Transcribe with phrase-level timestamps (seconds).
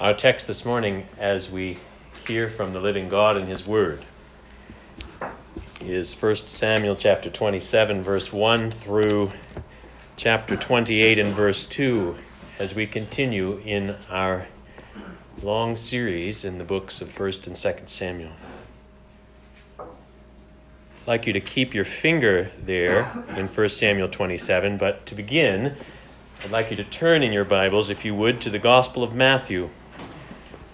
[0.00, 1.76] Our text this morning, as we
[2.26, 4.02] hear from the living God and His Word,
[5.82, 9.30] is 1 Samuel chapter 27, verse 1 through
[10.16, 12.16] chapter 28 and verse 2,
[12.58, 14.46] as we continue in our
[15.42, 18.32] long series in the books of 1st and 2nd Samuel.
[19.78, 19.86] I'd
[21.06, 23.00] like you to keep your finger there
[23.36, 25.76] in 1 Samuel 27, but to begin,
[26.42, 29.14] I'd like you to turn in your Bibles, if you would, to the Gospel of
[29.14, 29.68] Matthew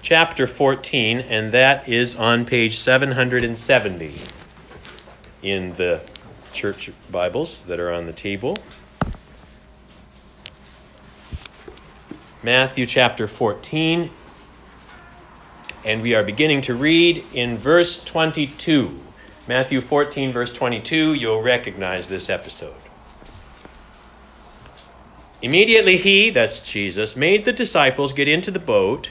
[0.07, 4.15] chapter 14, and that is on page 770
[5.43, 6.01] in the
[6.53, 8.57] church Bibles that are on the table.
[12.45, 14.09] Matthew chapter 14,
[15.85, 19.01] and we are beginning to read in verse 22.
[19.49, 22.77] Matthew 14, verse 22, you'll recognize this episode.
[25.43, 29.11] Immediately he, that's Jesus, made the disciples get into the boat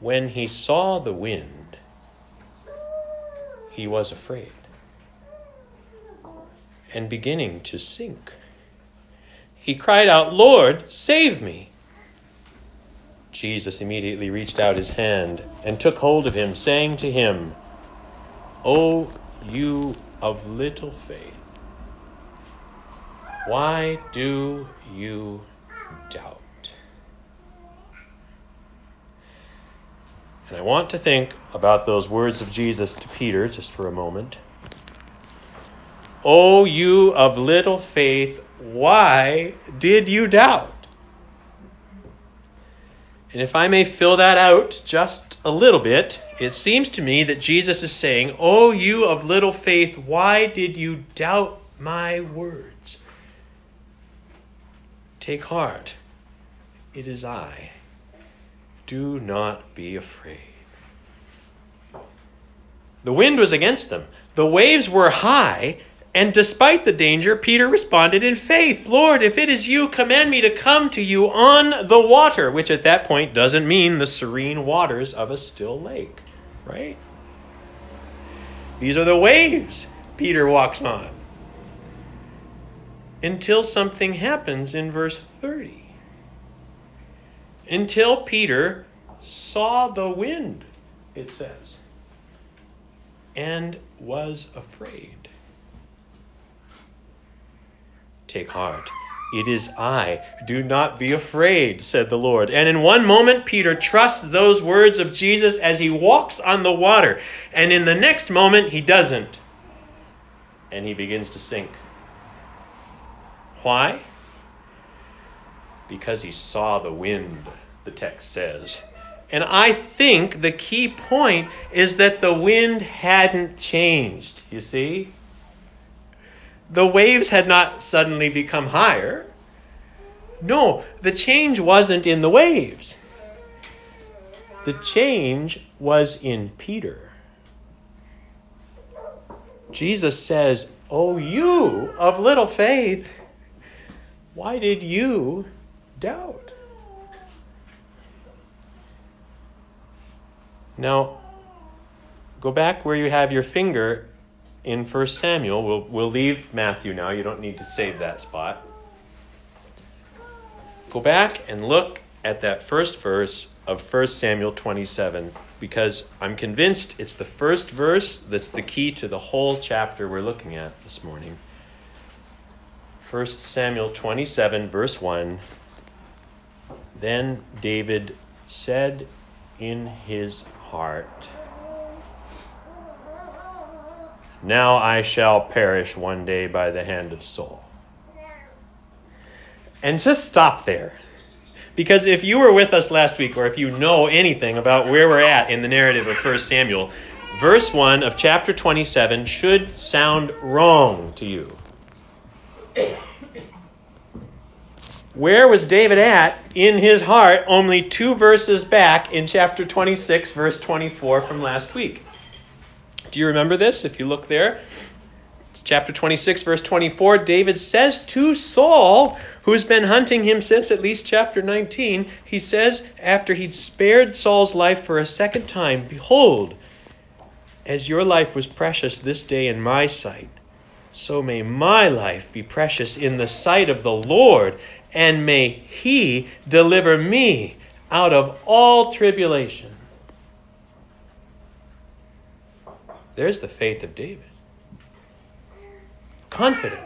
[0.00, 1.76] when he saw the wind,
[3.70, 4.52] he was afraid
[6.92, 8.32] and beginning to sink.
[9.54, 11.70] He cried out, Lord, save me.
[13.30, 17.54] Jesus immediately reached out his hand and took hold of him, saying to him,
[18.64, 21.36] O you of little faith,
[23.44, 25.42] why do you
[26.08, 26.49] doubt?
[30.50, 33.92] And I want to think about those words of Jesus to Peter just for a
[33.92, 34.36] moment.
[36.24, 40.74] O you of little faith, why did you doubt?
[43.32, 47.22] And if I may fill that out just a little bit, it seems to me
[47.24, 52.96] that Jesus is saying, O you of little faith, why did you doubt my words?
[55.20, 55.94] Take heart,
[56.92, 57.70] it is I.
[58.90, 60.40] Do not be afraid.
[63.04, 65.76] The wind was against them, the waves were high,
[66.12, 70.40] and despite the danger, Peter responded in faith Lord, if it is you, command me
[70.40, 74.66] to come to you on the water, which at that point doesn't mean the serene
[74.66, 76.20] waters of a still lake,
[76.66, 76.96] right?
[78.80, 79.86] These are the waves
[80.16, 81.10] Peter walks on.
[83.22, 85.79] Until something happens in verse 30
[87.70, 88.84] until Peter
[89.20, 90.64] saw the wind,
[91.14, 91.76] it says,
[93.36, 95.28] and was afraid.
[98.26, 98.90] Take heart.
[99.32, 100.24] It is I.
[100.46, 102.50] Do not be afraid, said the Lord.
[102.50, 106.72] And in one moment, Peter trusts those words of Jesus as he walks on the
[106.72, 107.20] water.
[107.52, 109.38] And in the next moment, he doesn't.
[110.72, 111.70] And he begins to sink.
[113.62, 114.00] Why?
[115.90, 117.44] Because he saw the wind,
[117.84, 118.78] the text says.
[119.30, 125.12] And I think the key point is that the wind hadn't changed, you see?
[126.70, 129.26] The waves had not suddenly become higher.
[130.40, 132.94] No, the change wasn't in the waves.
[134.64, 137.10] The change was in Peter.
[139.70, 143.06] Jesus says, Oh, you of little faith,
[144.34, 145.44] why did you
[146.00, 146.50] doubt.
[150.76, 151.18] Now,
[152.40, 154.08] go back where you have your finger
[154.64, 155.62] in 1 Samuel.
[155.62, 157.10] We'll, we'll leave Matthew now.
[157.10, 158.66] You don't need to save that spot.
[160.88, 166.94] Go back and look at that first verse of 1 Samuel 27 because I'm convinced
[166.98, 171.04] it's the first verse that's the key to the whole chapter we're looking at this
[171.04, 171.38] morning.
[173.10, 175.38] 1 Samuel 27, verse 1
[177.00, 179.06] then David said
[179.58, 181.28] in his heart,
[184.42, 187.62] Now I shall perish one day by the hand of Saul.
[189.82, 190.92] And just stop there.
[191.76, 195.08] Because if you were with us last week, or if you know anything about where
[195.08, 196.90] we're at in the narrative of 1 Samuel,
[197.40, 201.56] verse 1 of chapter 27 should sound wrong to you.
[205.14, 210.60] Where was David at in his heart only two verses back in chapter 26, verse
[210.60, 212.02] 24 from last week?
[213.10, 213.84] Do you remember this?
[213.84, 214.60] If you look there,
[215.64, 221.06] chapter 26, verse 24, David says to Saul, who's been hunting him since at least
[221.06, 226.54] chapter 19, he says, after he'd spared Saul's life for a second time, Behold,
[227.66, 230.28] as your life was precious this day in my sight,
[230.92, 234.58] so may my life be precious in the sight of the Lord,
[234.92, 237.56] and may he deliver me
[237.90, 239.74] out of all tribulation.
[243.16, 244.24] There's the faith of David.
[246.30, 246.80] Confident,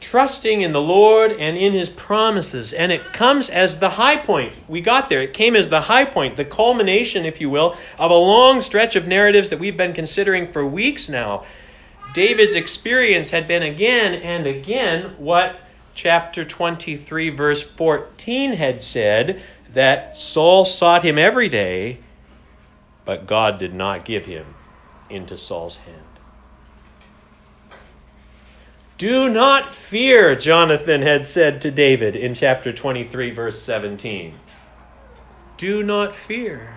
[0.00, 2.72] trusting in the Lord and in his promises.
[2.72, 4.54] And it comes as the high point.
[4.66, 5.20] We got there.
[5.20, 8.96] It came as the high point, the culmination, if you will, of a long stretch
[8.96, 11.44] of narratives that we've been considering for weeks now.
[12.14, 15.60] David's experience had been again and again what
[15.96, 21.98] chapter 23, verse 14 had said that Saul sought him every day,
[23.06, 24.44] but God did not give him
[25.08, 26.02] into Saul's hand.
[28.98, 34.34] Do not fear, Jonathan had said to David in chapter 23, verse 17.
[35.56, 36.74] Do not fear.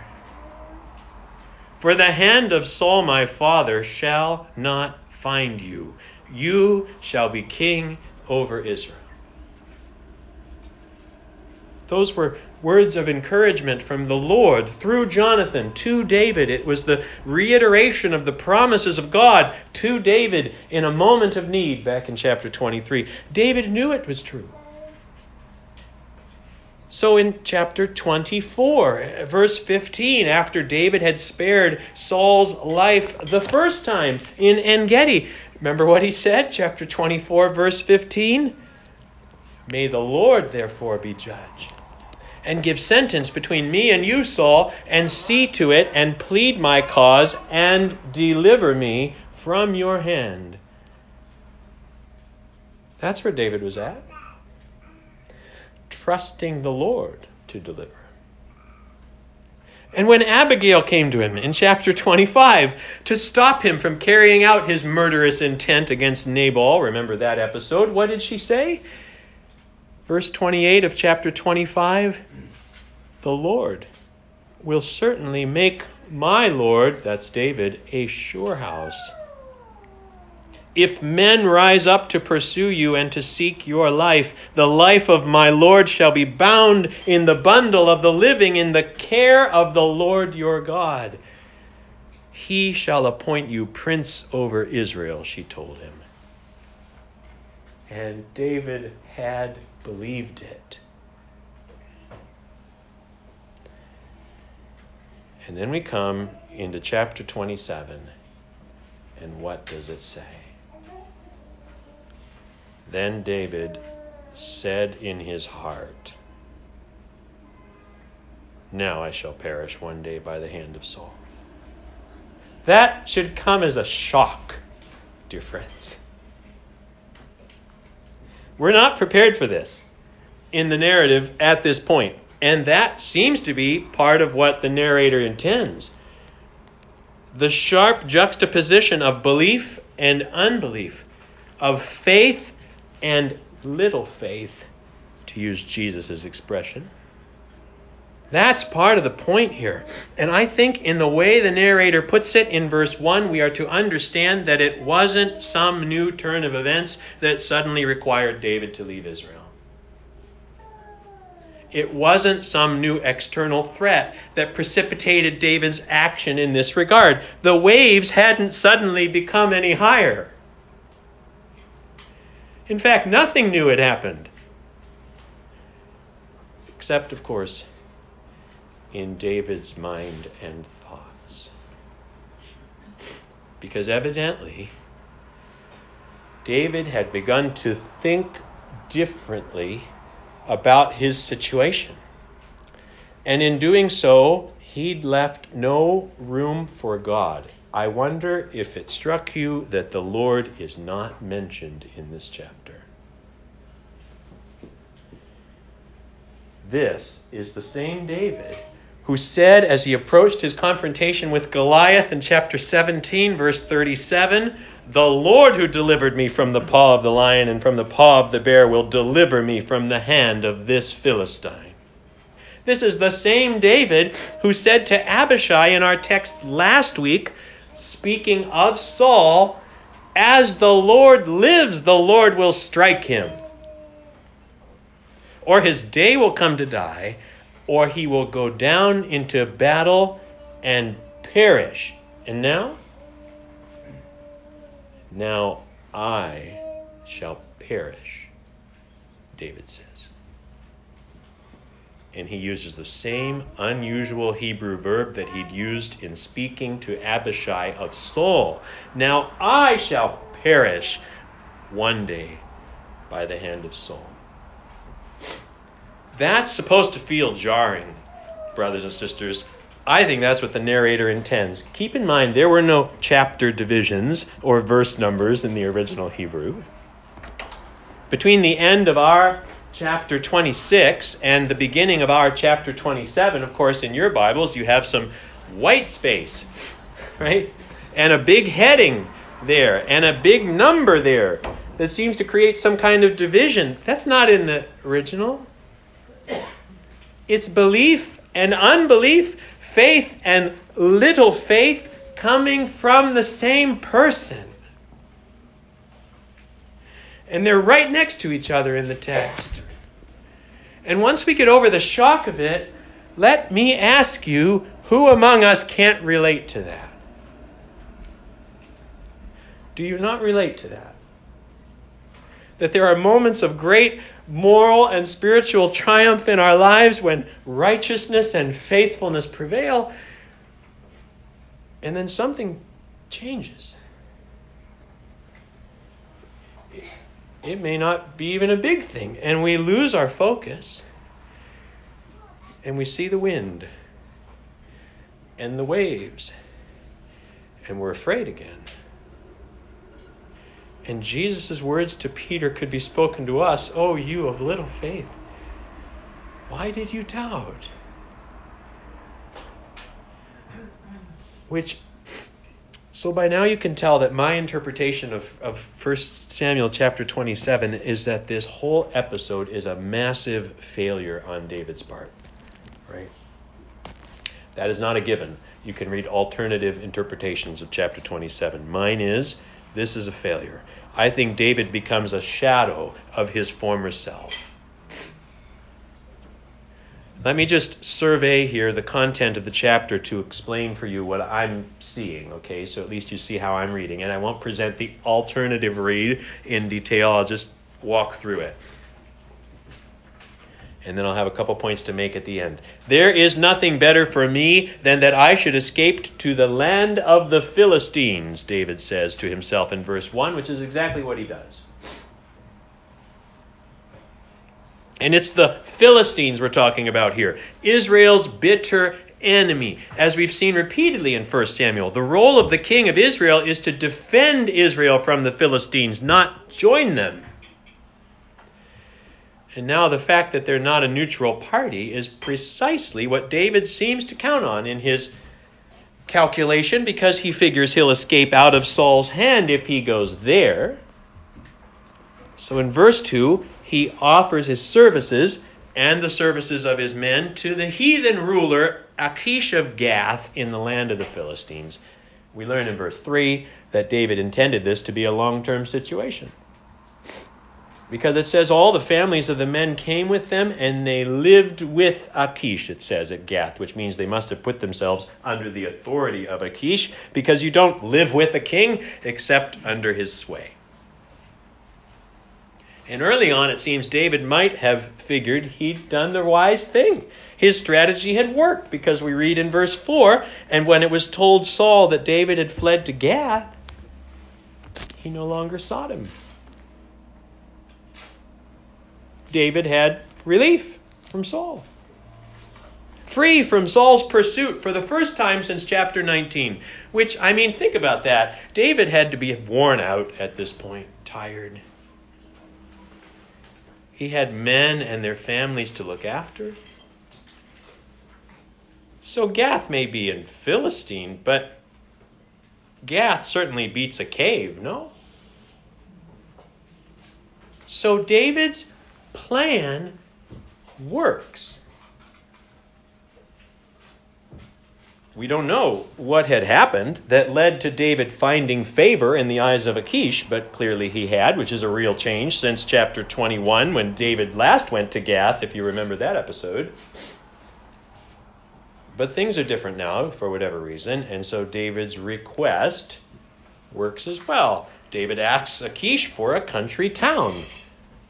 [1.81, 5.95] For the hand of Saul my father shall not find you.
[6.33, 8.95] You shall be king over Israel.
[11.89, 16.49] Those were words of encouragement from the Lord through Jonathan to David.
[16.49, 21.49] It was the reiteration of the promises of God to David in a moment of
[21.49, 23.09] need back in chapter 23.
[23.31, 24.47] David knew it was true.
[26.91, 34.19] So in chapter 24, verse 15, after David had spared Saul's life the first time
[34.37, 36.51] in En Gedi, remember what he said?
[36.51, 38.55] Chapter 24, verse 15.
[39.71, 41.69] May the Lord therefore be judge
[42.43, 46.81] and give sentence between me and you, Saul, and see to it and plead my
[46.81, 50.57] cause and deliver me from your hand.
[52.99, 54.03] That's where David was at.
[55.89, 57.91] Trusting the Lord to deliver.
[59.93, 62.75] And when Abigail came to him in chapter 25
[63.05, 68.07] to stop him from carrying out his murderous intent against Nabal, remember that episode, what
[68.07, 68.81] did she say?
[70.09, 72.17] Verse 28 of chapter 25
[73.21, 73.85] The Lord
[74.63, 79.11] will certainly make my Lord, that's David, a sure house.
[80.73, 85.27] If men rise up to pursue you and to seek your life, the life of
[85.27, 89.75] my Lord shall be bound in the bundle of the living in the care of
[89.75, 91.19] the Lord your God.
[92.31, 95.93] He shall appoint you prince over Israel, she told him.
[97.91, 100.79] And David had believed it.
[105.47, 107.99] And then we come into chapter 27,
[109.19, 110.21] and what does it say?
[112.91, 113.79] Then David
[114.35, 116.13] said in his heart,
[118.71, 121.13] Now I shall perish one day by the hand of Saul.
[122.65, 124.55] That should come as a shock,
[125.29, 125.95] dear friends.
[128.59, 129.81] We're not prepared for this
[130.51, 132.17] in the narrative at this point.
[132.41, 135.89] And that seems to be part of what the narrator intends.
[137.35, 141.03] The sharp juxtaposition of belief and unbelief,
[141.59, 142.43] of faith
[143.01, 144.51] and little faith,
[145.27, 146.89] to use Jesus' expression.
[148.31, 149.85] That's part of the point here.
[150.17, 153.49] And I think in the way the narrator puts it in verse 1, we are
[153.51, 158.83] to understand that it wasn't some new turn of events that suddenly required David to
[158.83, 159.41] leave Israel.
[161.71, 167.21] It wasn't some new external threat that precipitated David's action in this regard.
[167.41, 170.31] The waves hadn't suddenly become any higher.
[172.67, 174.29] In fact, nothing new had happened.
[176.75, 177.65] Except, of course,
[178.93, 181.49] in David's mind and thoughts.
[183.59, 184.69] Because evidently,
[186.43, 188.27] David had begun to think
[188.89, 189.83] differently
[190.47, 191.95] about his situation.
[193.25, 199.35] And in doing so, he'd left no room for God I wonder if it struck
[199.35, 202.81] you that the Lord is not mentioned in this chapter.
[206.69, 208.57] This is the same David
[209.09, 214.55] who said as he approached his confrontation with Goliath in chapter 17, verse 37,
[214.91, 218.19] The Lord who delivered me from the paw of the lion and from the paw
[218.19, 221.73] of the bear will deliver me from the hand of this Philistine.
[222.65, 227.31] This is the same David who said to Abishai in our text last week,
[227.77, 229.59] speaking of Saul,
[230.15, 233.31] As the Lord lives, the Lord will strike him
[235.49, 237.15] or his day will come to die,
[237.69, 240.19] or he will go down into battle
[240.63, 241.93] and perish.
[242.25, 242.79] And now?
[245.11, 246.59] Now I
[247.05, 248.25] shall perish,
[249.37, 250.07] David says.
[252.15, 257.75] And he uses the same unusual Hebrew verb that he'd used in speaking to Abishai
[257.77, 258.63] of Saul.
[258.95, 260.99] Now I shall perish
[261.69, 262.39] one day
[263.11, 264.09] by the hand of Saul.
[266.19, 267.95] That's supposed to feel jarring,
[268.53, 269.45] brothers and sisters.
[269.87, 271.63] I think that's what the narrator intends.
[271.71, 276.61] Keep in mind, there were no chapter divisions or verse numbers in the original Hebrew.
[278.09, 283.53] Between the end of our chapter 26 and the beginning of our chapter 27, of
[283.53, 285.13] course, in your Bibles, you have some
[285.53, 286.45] white space,
[287.19, 287.53] right?
[287.95, 289.07] And a big heading
[289.43, 291.39] there, and a big number there
[291.77, 293.77] that seems to create some kind of division.
[293.85, 295.45] That's not in the original.
[297.27, 299.37] It's belief and unbelief,
[299.73, 304.43] faith and little faith coming from the same person.
[307.27, 309.61] And they're right next to each other in the text.
[310.83, 312.73] And once we get over the shock of it,
[313.15, 316.89] let me ask you who among us can't relate to that?
[319.75, 320.95] Do you not relate to that?
[322.57, 328.35] That there are moments of great moral and spiritual triumph in our lives when righteousness
[328.35, 329.91] and faithfulness prevail,
[331.81, 332.59] and then something
[333.09, 333.75] changes.
[337.43, 340.81] It may not be even a big thing, and we lose our focus,
[342.63, 343.65] and we see the wind
[345.37, 346.33] and the waves,
[347.67, 348.59] and we're afraid again.
[350.85, 355.05] And Jesus' words to Peter could be spoken to us Oh, you of little faith,
[356.49, 357.69] why did you doubt?
[361.47, 361.77] Which,
[362.91, 367.73] so by now you can tell that my interpretation of, of 1 Samuel chapter 27
[367.73, 372.11] is that this whole episode is a massive failure on David's part.
[372.91, 373.09] Right?
[374.55, 375.37] That is not a given.
[375.63, 378.69] You can read alternative interpretations of chapter 27.
[378.69, 379.35] Mine is
[379.75, 380.61] this is a failure.
[380.95, 384.33] I think David becomes a shadow of his former self.
[387.23, 391.19] Let me just survey here the content of the chapter to explain for you what
[391.19, 392.65] I'm seeing, okay?
[392.65, 394.03] So at least you see how I'm reading.
[394.03, 397.49] And I won't present the alternative read in detail, I'll just
[397.81, 398.55] walk through it
[400.85, 402.61] and then I'll have a couple points to make at the end.
[402.87, 407.29] There is nothing better for me than that I should escape to the land of
[407.29, 411.61] the Philistines, David says to himself in verse 1, which is exactly what he does.
[415.01, 417.39] And it's the Philistines we're talking about here.
[417.63, 419.79] Israel's bitter enemy.
[419.97, 423.59] As we've seen repeatedly in 1 Samuel, the role of the king of Israel is
[423.59, 427.23] to defend Israel from the Philistines, not join them.
[429.55, 434.05] And now the fact that they're not a neutral party is precisely what David seems
[434.05, 435.11] to count on in his
[436.07, 440.79] calculation because he figures he'll escape out of Saul's hand if he goes there.
[442.37, 445.39] So in verse 2, he offers his services
[445.75, 450.59] and the services of his men to the heathen ruler Achish of Gath in the
[450.59, 451.77] land of the Philistines.
[452.33, 456.31] We learn in verse 3 that David intended this to be a long term situation.
[457.89, 461.61] Because it says all the families of the men came with them and they lived
[461.61, 465.65] with Achish, it says at Gath, which means they must have put themselves under the
[465.65, 470.51] authority of Achish because you don't live with a king except under his sway.
[472.87, 477.05] And early on, it seems David might have figured he'd done the wise thing.
[477.37, 481.47] His strategy had worked because we read in verse 4 and when it was told
[481.47, 483.55] Saul that David had fled to Gath,
[484.97, 486.09] he no longer sought him.
[489.31, 490.77] David had relief
[491.09, 491.63] from Saul.
[493.07, 496.61] free from Saul's pursuit for the first time since chapter 19.
[496.91, 498.37] Which, I mean, think about that.
[498.53, 501.59] David had to be worn out at this point, tired.
[503.91, 506.53] He had men and their families to look after.
[509.01, 511.59] So Gath may be in Philistine, but
[512.85, 514.91] Gath certainly beats a cave, no?
[517.65, 518.65] So David's
[519.13, 519.97] plan
[520.79, 521.59] works.
[525.15, 529.65] We don't know what had happened that led to David finding favor in the eyes
[529.65, 533.95] of Achish, but clearly he had, which is a real change since chapter 21 when
[533.95, 536.71] David last went to Gath, if you remember that episode.
[538.95, 542.99] But things are different now for whatever reason, and so David's request
[543.73, 544.69] works as well.
[544.91, 547.43] David asks Achish for a country town,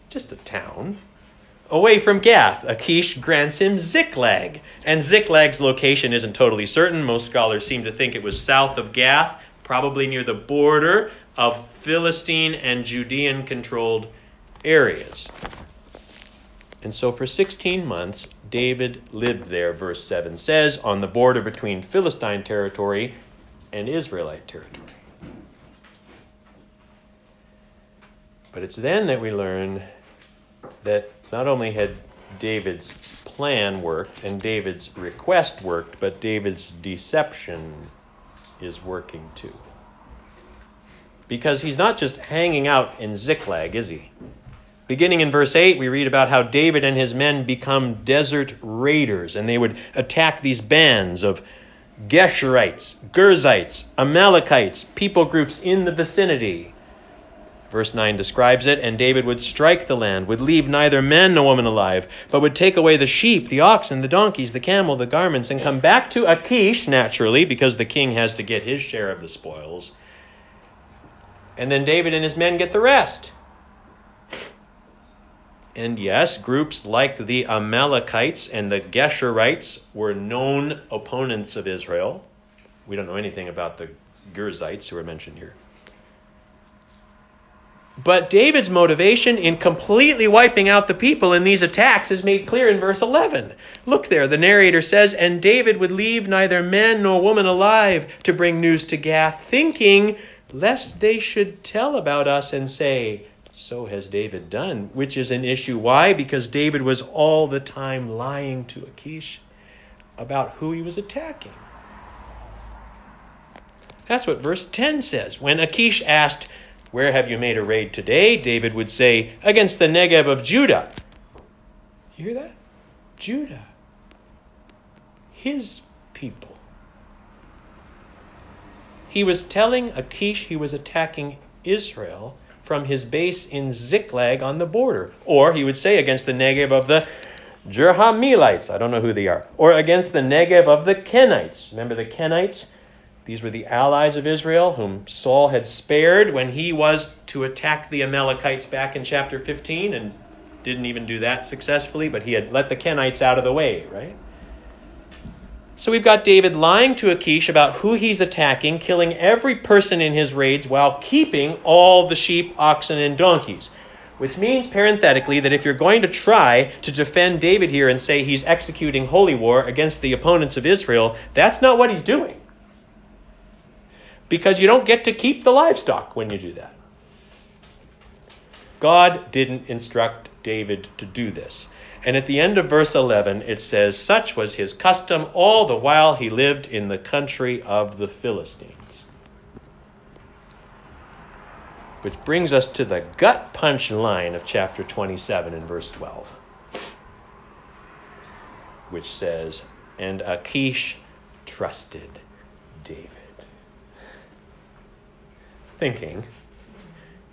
[0.10, 0.98] just a town,
[1.70, 2.64] away from Gath.
[2.64, 7.04] Achish grants him Ziklag, and Ziklag's location isn't totally certain.
[7.04, 11.68] Most scholars seem to think it was south of Gath, probably near the border of
[11.82, 14.08] Philistine and Judean controlled
[14.66, 15.28] areas.
[16.82, 21.84] And so for 16 months, David lived there, verse 7 says, on the border between
[21.84, 23.14] Philistine territory
[23.72, 24.88] and Israelite territory.
[28.52, 29.84] But it's then that we learn
[30.84, 31.96] that not only had
[32.40, 32.94] David's
[33.26, 37.74] plan worked and David's request worked, but David's deception
[38.62, 39.54] is working too.
[41.28, 44.12] Because he's not just hanging out in Ziklag, is he?
[44.88, 49.36] Beginning in verse 8, we read about how David and his men become desert raiders,
[49.36, 51.44] and they would attack these bands of
[52.08, 56.74] Geshurites, Girzites, Amalekites, people groups in the vicinity.
[57.72, 61.46] Verse 9 describes it, and David would strike the land, would leave neither man nor
[61.46, 65.06] woman alive, but would take away the sheep, the oxen, the donkeys, the camel, the
[65.06, 69.12] garments, and come back to Achish, naturally, because the king has to get his share
[69.12, 69.92] of the spoils.
[71.58, 73.32] And then David and his men get the rest.
[75.76, 82.26] And yes, groups like the Amalekites and the Geshurites were known opponents of Israel.
[82.88, 83.90] We don't know anything about the
[84.34, 85.54] Girzites who are mentioned here.
[88.02, 92.70] But David's motivation in completely wiping out the people in these attacks is made clear
[92.70, 93.52] in verse 11.
[93.86, 98.32] Look there, the narrator says, And David would leave neither man nor woman alive to
[98.32, 100.16] bring news to Gath, thinking
[100.54, 105.44] lest they should tell about us and say, So has David done, which is an
[105.44, 105.78] issue.
[105.78, 106.14] Why?
[106.14, 109.42] Because David was all the time lying to Achish
[110.18, 111.54] about who he was attacking.
[114.08, 115.40] That's what verse 10 says.
[115.42, 116.50] When Achish asked,
[116.92, 118.38] where have you made a raid today?
[118.38, 120.92] David would say, Against the Negev of Judah.
[122.18, 122.54] You hear that?
[123.18, 123.66] Judah.
[125.32, 125.82] His
[126.14, 126.58] people.
[129.08, 134.66] He was telling Achish he was attacking Israel from his base in Ziklag on the
[134.66, 135.14] border.
[135.26, 137.08] Or he would say against the Negev of the
[137.68, 138.70] Jerahmeelites.
[138.70, 139.46] I don't know who they are.
[139.58, 141.72] Or against the Negev of the Kenites.
[141.72, 142.66] Remember the Kenites?
[143.30, 147.92] These were the allies of Israel whom Saul had spared when he was to attack
[147.92, 150.14] the Amalekites back in chapter 15 and
[150.64, 153.86] didn't even do that successfully, but he had let the Kenites out of the way,
[153.92, 154.16] right?
[155.76, 160.14] So we've got David lying to Achish about who he's attacking, killing every person in
[160.14, 163.70] his raids while keeping all the sheep, oxen, and donkeys.
[164.18, 168.24] Which means, parenthetically, that if you're going to try to defend David here and say
[168.24, 172.39] he's executing holy war against the opponents of Israel, that's not what he's doing
[174.30, 176.74] because you don't get to keep the livestock when you do that.
[178.80, 181.68] God didn't instruct David to do this.
[182.06, 185.76] And at the end of verse 11, it says, Such was his custom all the
[185.76, 188.74] while he lived in the country of the Philistines.
[192.04, 196.28] Which brings us to the gut punch line of chapter 27 and verse 12,
[198.92, 199.64] which says,
[199.98, 200.96] And Achish
[201.46, 202.20] trusted
[202.86, 203.19] David
[205.80, 206.26] thinking,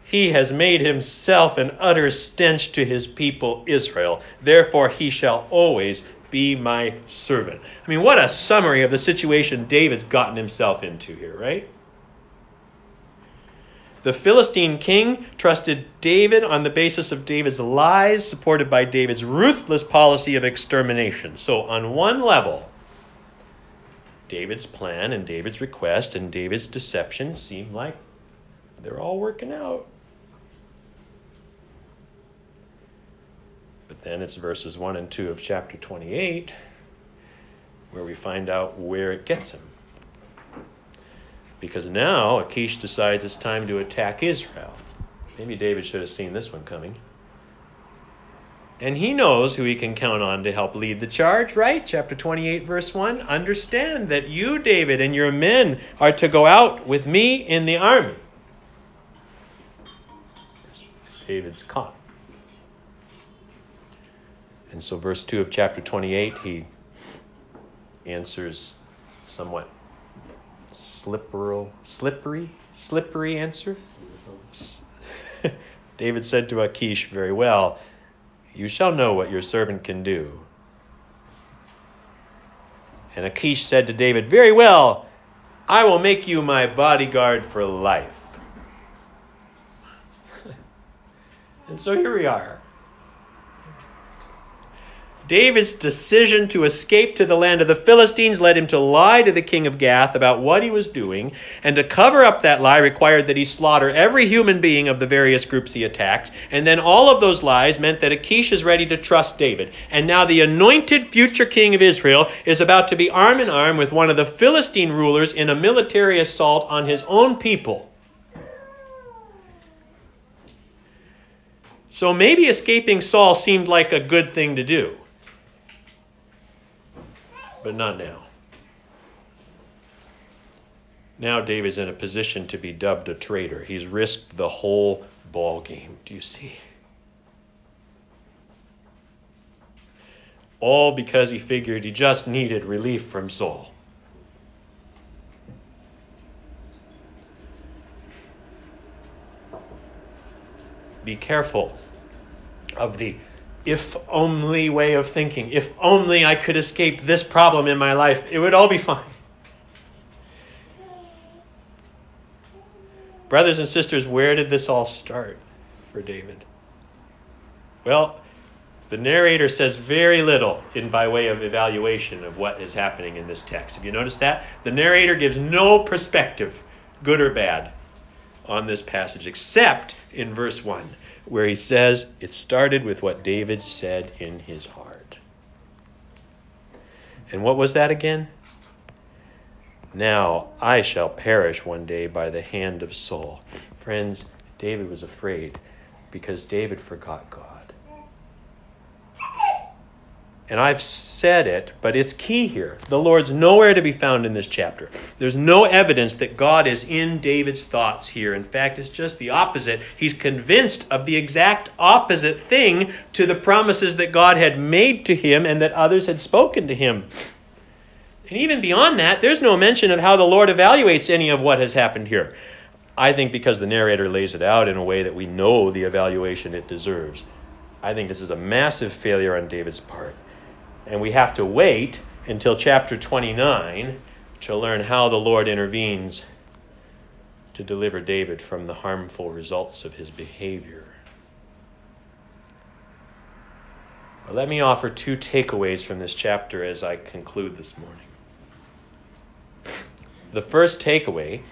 [0.04, 4.22] He has made himself an utter stench to his people Israel.
[4.40, 7.60] Therefore, he shall always be my servant.
[7.84, 11.68] I mean, what a summary of the situation David's gotten himself into here, right?
[14.02, 19.82] The Philistine king trusted David on the basis of David's lies, supported by David's ruthless
[19.82, 21.36] policy of extermination.
[21.36, 22.70] So, on one level,
[24.28, 27.96] David's plan and David's request and David's deception seem like
[28.82, 29.86] they're all working out.
[33.88, 36.52] But then it's verses 1 and 2 of chapter 28
[37.90, 39.62] where we find out where it gets him.
[41.60, 44.74] Because now Achish decides it's time to attack Israel.
[45.38, 46.96] Maybe David should have seen this one coming.
[48.78, 51.84] And he knows who he can count on to help lead the charge, right?
[51.86, 53.22] Chapter 28, verse 1.
[53.22, 57.78] Understand that you, David, and your men are to go out with me in the
[57.78, 58.16] army.
[61.26, 61.94] David's caught.
[64.72, 66.66] And so, verse 2 of chapter 28, he
[68.04, 68.74] answers
[69.26, 69.68] somewhat
[70.72, 73.76] slippery, slippery, slippery answer.
[75.96, 77.78] David said to Achish very well,
[78.54, 80.40] You shall know what your servant can do.
[83.14, 85.06] And Achish said to David, Very well,
[85.68, 88.12] I will make you my bodyguard for life.
[91.68, 92.60] And so here we are.
[95.28, 99.32] David's decision to escape to the land of the Philistines led him to lie to
[99.32, 101.32] the king of Gath about what he was doing,
[101.64, 105.06] and to cover up that lie required that he slaughter every human being of the
[105.06, 106.30] various groups he attacked.
[106.52, 109.72] And then all of those lies meant that Achish is ready to trust David.
[109.90, 113.78] And now the anointed future king of Israel is about to be arm in arm
[113.78, 117.90] with one of the Philistine rulers in a military assault on his own people.
[121.96, 124.98] So maybe escaping Saul seemed like a good thing to do
[127.66, 128.22] but not now.
[131.18, 133.64] Now David's in a position to be dubbed a traitor.
[133.64, 135.96] He's risked the whole ball game.
[136.04, 136.58] Do you see?
[140.60, 143.72] All because he figured he just needed relief from Saul.
[151.04, 151.76] Be careful
[152.76, 153.16] of the
[153.64, 155.50] if only way of thinking.
[155.50, 159.02] If only I could escape this problem in my life, it would all be fine.
[163.28, 165.36] Brothers and sisters, where did this all start
[165.92, 166.44] for David?
[167.84, 168.20] Well,
[168.88, 173.26] the narrator says very little in by way of evaluation of what is happening in
[173.26, 173.74] this text.
[173.74, 174.46] Have you noticed that?
[174.62, 176.54] The narrator gives no perspective,
[177.02, 177.72] good or bad,
[178.48, 180.88] on this passage, except in verse 1
[181.26, 185.18] where he says it started with what David said in his heart.
[187.32, 188.28] And what was that again?
[189.92, 193.40] Now I shall perish one day by the hand of Saul.
[193.80, 194.24] Friends,
[194.58, 195.58] David was afraid
[196.10, 197.55] because David forgot God.
[200.48, 202.78] And I've said it, but it's key here.
[202.88, 204.90] The Lord's nowhere to be found in this chapter.
[205.18, 208.32] There's no evidence that God is in David's thoughts here.
[208.32, 209.80] In fact, it's just the opposite.
[209.96, 215.16] He's convinced of the exact opposite thing to the promises that God had made to
[215.16, 217.08] him and that others had spoken to him.
[218.28, 221.58] And even beyond that, there's no mention of how the Lord evaluates any of what
[221.58, 222.36] has happened here.
[222.96, 225.82] I think because the narrator lays it out in a way that we know the
[225.82, 227.24] evaluation it deserves.
[227.82, 230.14] I think this is a massive failure on David's part.
[230.86, 234.00] And we have to wait until chapter 29
[234.42, 236.22] to learn how the Lord intervenes
[237.54, 240.84] to deliver David from the harmful results of his behavior.
[244.26, 248.06] Well, let me offer two takeaways from this chapter as I conclude this morning.
[250.32, 251.42] The first takeaway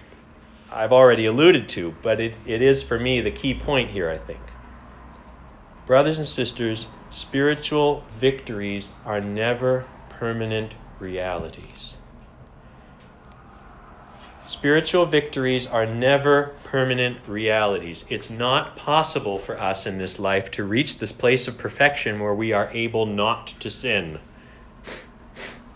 [0.71, 4.17] I've already alluded to, but it, it is for me the key point here, I
[4.17, 4.41] think.
[5.85, 11.93] Brothers and sisters, spiritual victories are never permanent realities.
[14.45, 18.03] Spiritual victories are never permanent realities.
[18.09, 22.35] It's not possible for us in this life to reach this place of perfection where
[22.35, 24.19] we are able not to sin.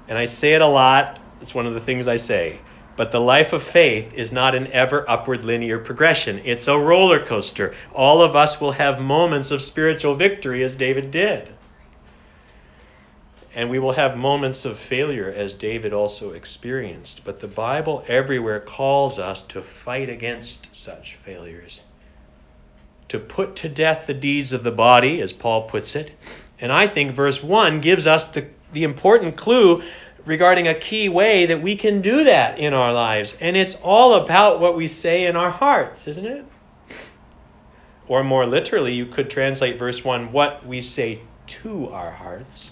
[0.10, 2.60] And I say it a lot, it's one of the things I say.
[3.00, 6.42] But the life of faith is not an ever upward linear progression.
[6.44, 7.74] It's a roller coaster.
[7.96, 11.48] All of us will have moments of spiritual victory as David did.
[13.56, 17.22] And we will have moments of failure as David also experienced.
[17.24, 21.80] But the Bible everywhere calls us to fight against such failures,
[23.08, 26.12] to put to death the deeds of the body, as Paul puts it.
[26.60, 29.84] And I think verse 1 gives us the, the important clue
[30.26, 33.34] regarding a key way that we can do that in our lives.
[33.40, 36.46] And it's all about what we say in our hearts, isn't it?
[38.08, 42.72] Or more literally, you could translate verse 1 what we say to our hearts.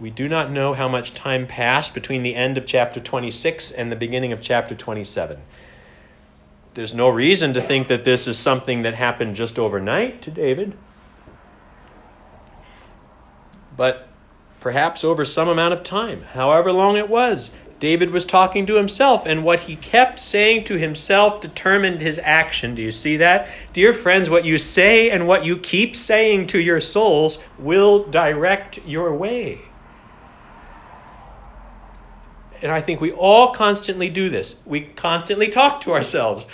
[0.00, 3.92] We do not know how much time passed between the end of chapter 26 and
[3.92, 5.38] the beginning of chapter 27.
[6.72, 10.74] There's no reason to think that this is something that happened just overnight to David.
[13.76, 14.09] But
[14.60, 17.50] perhaps over some amount of time, however long it was.
[17.80, 22.74] David was talking to himself, and what he kept saying to himself determined his action.
[22.74, 23.48] Do you see that?
[23.72, 28.78] Dear friends, what you say and what you keep saying to your souls will direct
[28.86, 29.62] your way.
[32.60, 34.56] And I think we all constantly do this.
[34.66, 36.44] We constantly talk to ourselves.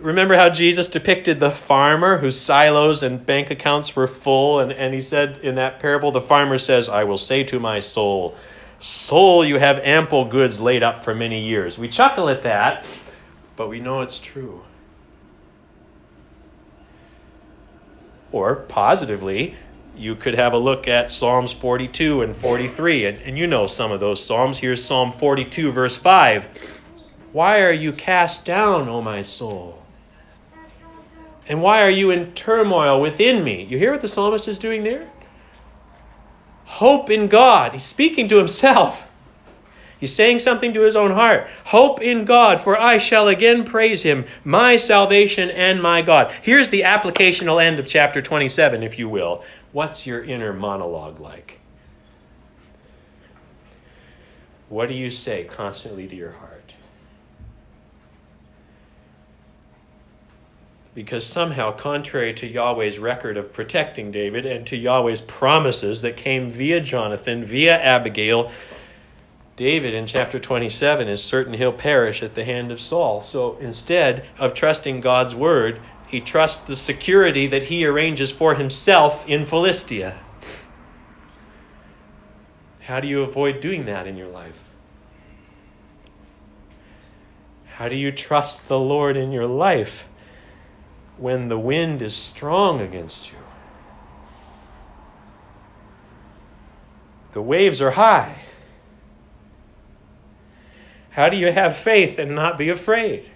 [0.00, 4.60] Remember how Jesus depicted the farmer whose silos and bank accounts were full?
[4.60, 7.80] And, and he said in that parable, the farmer says, I will say to my
[7.80, 8.36] soul,
[8.78, 11.78] Soul, you have ample goods laid up for many years.
[11.78, 12.86] We chuckle at that,
[13.56, 14.62] but we know it's true.
[18.32, 19.56] Or positively,
[19.96, 23.92] you could have a look at Psalms 42 and 43, and, and you know some
[23.92, 24.58] of those Psalms.
[24.58, 26.46] Here's Psalm 42, verse 5.
[27.32, 29.85] Why are you cast down, O my soul?
[31.48, 33.64] And why are you in turmoil within me?
[33.64, 35.10] You hear what the psalmist is doing there?
[36.64, 37.72] Hope in God.
[37.72, 39.02] He's speaking to himself.
[39.98, 41.48] He's saying something to his own heart.
[41.64, 46.34] Hope in God, for I shall again praise him, my salvation and my God.
[46.42, 49.42] Here's the applicational end of chapter 27, if you will.
[49.72, 51.60] What's your inner monologue like?
[54.68, 56.65] What do you say constantly to your heart?
[60.96, 66.50] Because somehow, contrary to Yahweh's record of protecting David and to Yahweh's promises that came
[66.50, 68.50] via Jonathan, via Abigail,
[69.58, 73.20] David in chapter 27 is certain he'll perish at the hand of Saul.
[73.20, 79.28] So instead of trusting God's word, he trusts the security that he arranges for himself
[79.28, 80.18] in Philistia.
[82.80, 84.58] How do you avoid doing that in your life?
[87.66, 90.06] How do you trust the Lord in your life?
[91.18, 93.38] When the wind is strong against you.
[97.32, 98.36] The waves are high.
[101.10, 103.30] How do you have faith and not be afraid?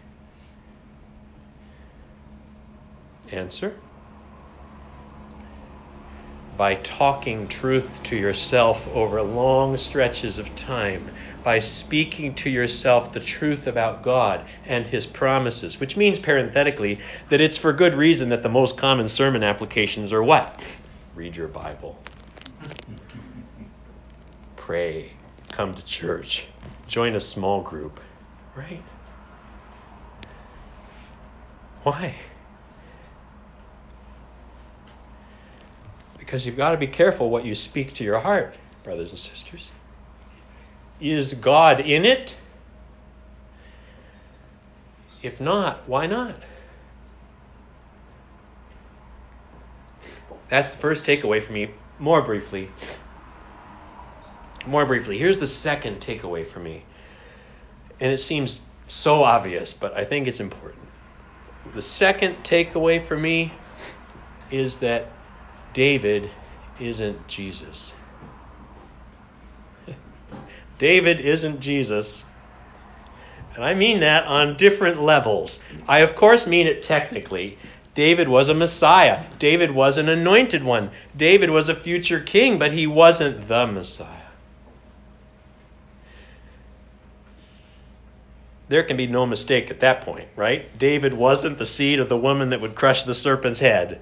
[3.30, 3.74] Answer
[6.60, 11.10] by talking truth to yourself over long stretches of time
[11.42, 17.40] by speaking to yourself the truth about God and His promises, which means parenthetically that
[17.40, 20.62] it's for good reason that the most common sermon applications are what?
[21.14, 21.98] Read your Bible,
[24.56, 25.14] pray,
[25.50, 26.44] come to church,
[26.86, 28.00] join a small group,
[28.54, 28.82] right?
[31.84, 32.16] Why?
[36.30, 39.68] Because you've got to be careful what you speak to your heart, brothers and sisters.
[41.00, 42.36] Is God in it?
[45.24, 46.36] If not, why not?
[50.48, 51.70] That's the first takeaway for me.
[51.98, 52.70] More briefly.
[54.64, 55.18] More briefly.
[55.18, 56.84] Here's the second takeaway for me.
[57.98, 60.84] And it seems so obvious, but I think it's important.
[61.74, 63.52] The second takeaway for me
[64.52, 65.08] is that
[65.72, 66.30] David
[66.80, 67.92] isn't Jesus.
[70.78, 72.24] David isn't Jesus.
[73.54, 75.59] And I mean that on different levels.
[75.87, 77.59] I, of course, mean it technically.
[77.94, 79.24] David was a Messiah.
[79.38, 80.90] David was an anointed one.
[81.16, 84.16] David was a future king, but he wasn't the Messiah.
[88.68, 90.78] There can be no mistake at that point, right?
[90.78, 94.00] David wasn't the seed of the woman that would crush the serpent's head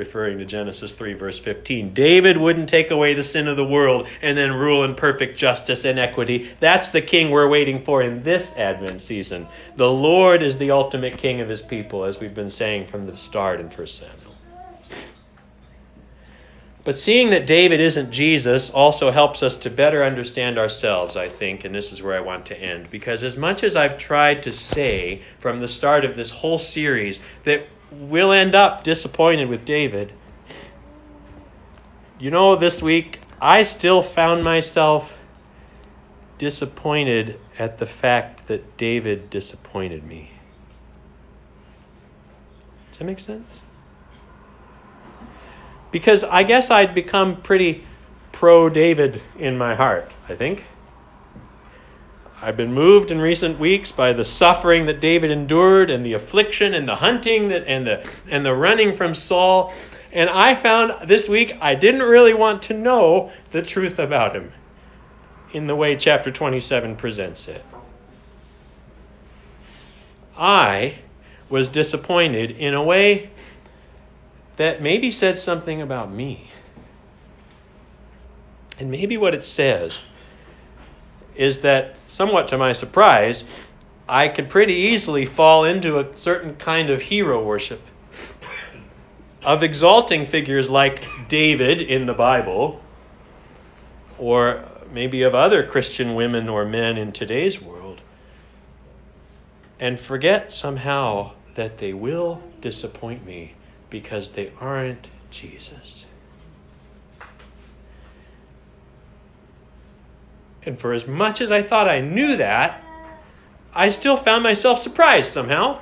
[0.00, 1.92] referring to Genesis 3, verse 15.
[1.92, 5.84] David wouldn't take away the sin of the world and then rule in perfect justice
[5.84, 6.50] and equity.
[6.58, 9.46] That's the king we're waiting for in this Advent season.
[9.76, 13.16] The Lord is the ultimate king of his people, as we've been saying from the
[13.18, 14.34] start in 1 Samuel.
[16.82, 21.66] But seeing that David isn't Jesus also helps us to better understand ourselves, I think,
[21.66, 22.90] and this is where I want to end.
[22.90, 27.20] Because as much as I've tried to say from the start of this whole series
[27.44, 30.12] that we'll end up disappointed with David.
[32.18, 35.10] You know, this week I still found myself
[36.38, 40.30] disappointed at the fact that David disappointed me.
[42.90, 43.48] Does that make sense?
[45.90, 47.84] Because I guess I'd become pretty
[48.32, 50.64] pro David in my heart, I think.
[52.42, 56.72] I've been moved in recent weeks by the suffering that David endured and the affliction
[56.72, 59.74] and the hunting that, and the and the running from Saul.
[60.10, 64.52] And I found this week I didn't really want to know the truth about him
[65.52, 67.64] in the way chapter 27 presents it.
[70.36, 70.98] I
[71.50, 73.30] was disappointed in a way
[74.56, 76.50] that maybe said something about me.
[78.78, 79.98] And maybe what it says
[81.34, 83.44] is that, somewhat to my surprise,
[84.08, 87.80] I could pretty easily fall into a certain kind of hero worship
[89.42, 92.80] of exalting figures like David in the Bible,
[94.18, 98.00] or maybe of other Christian women or men in today's world,
[99.78, 103.54] and forget somehow that they will disappoint me
[103.88, 106.06] because they aren't Jesus.
[110.64, 112.84] And for as much as I thought I knew that,
[113.74, 115.80] I still found myself surprised somehow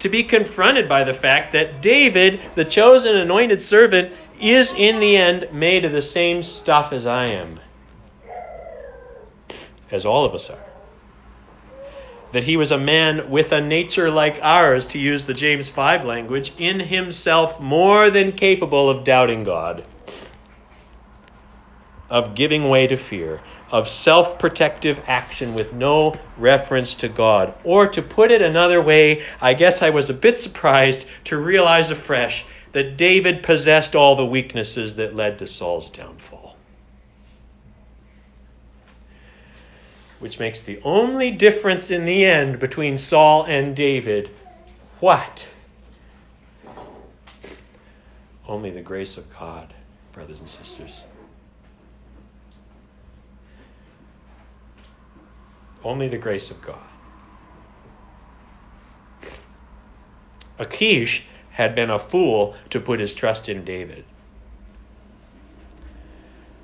[0.00, 5.16] to be confronted by the fact that David, the chosen anointed servant, is in the
[5.16, 7.58] end made of the same stuff as I am,
[9.90, 10.58] as all of us are.
[12.32, 16.04] That he was a man with a nature like ours, to use the James 5
[16.04, 19.82] language, in himself more than capable of doubting God,
[22.08, 27.54] of giving way to fear, of self protective action with no reference to God.
[27.64, 31.90] Or to put it another way, I guess I was a bit surprised to realize
[31.90, 36.56] afresh that David possessed all the weaknesses that led to Saul's downfall.
[40.18, 44.30] Which makes the only difference in the end between Saul and David
[45.00, 45.46] what?
[48.48, 49.72] Only the grace of God,
[50.12, 51.02] brothers and sisters.
[55.84, 56.78] Only the grace of God.
[60.58, 64.04] Achish had been a fool to put his trust in David.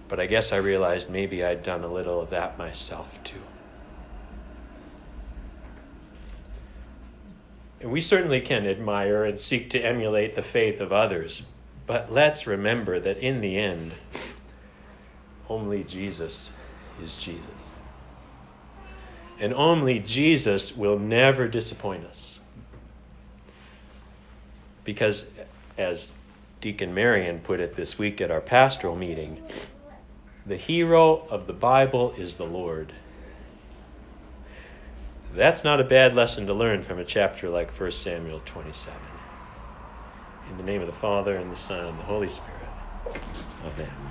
[0.08, 3.40] But I guess I realized maybe I'd done a little of that myself too.
[7.80, 11.42] And we certainly can admire and seek to emulate the faith of others,
[11.86, 13.92] but let's remember that in the end,
[15.48, 16.50] only Jesus
[16.98, 17.72] is Jesus.
[19.38, 22.40] And only Jesus will never disappoint us.
[24.84, 25.26] Because,
[25.76, 26.12] as
[26.60, 29.42] Deacon Marion put it this week at our pastoral meeting,
[30.46, 32.92] the hero of the Bible is the Lord.
[35.34, 39.00] That's not a bad lesson to learn from a chapter like 1 Samuel 27.
[40.46, 42.68] In the name of the Father, and the Son, and the Holy Spirit.
[43.64, 44.04] Amen.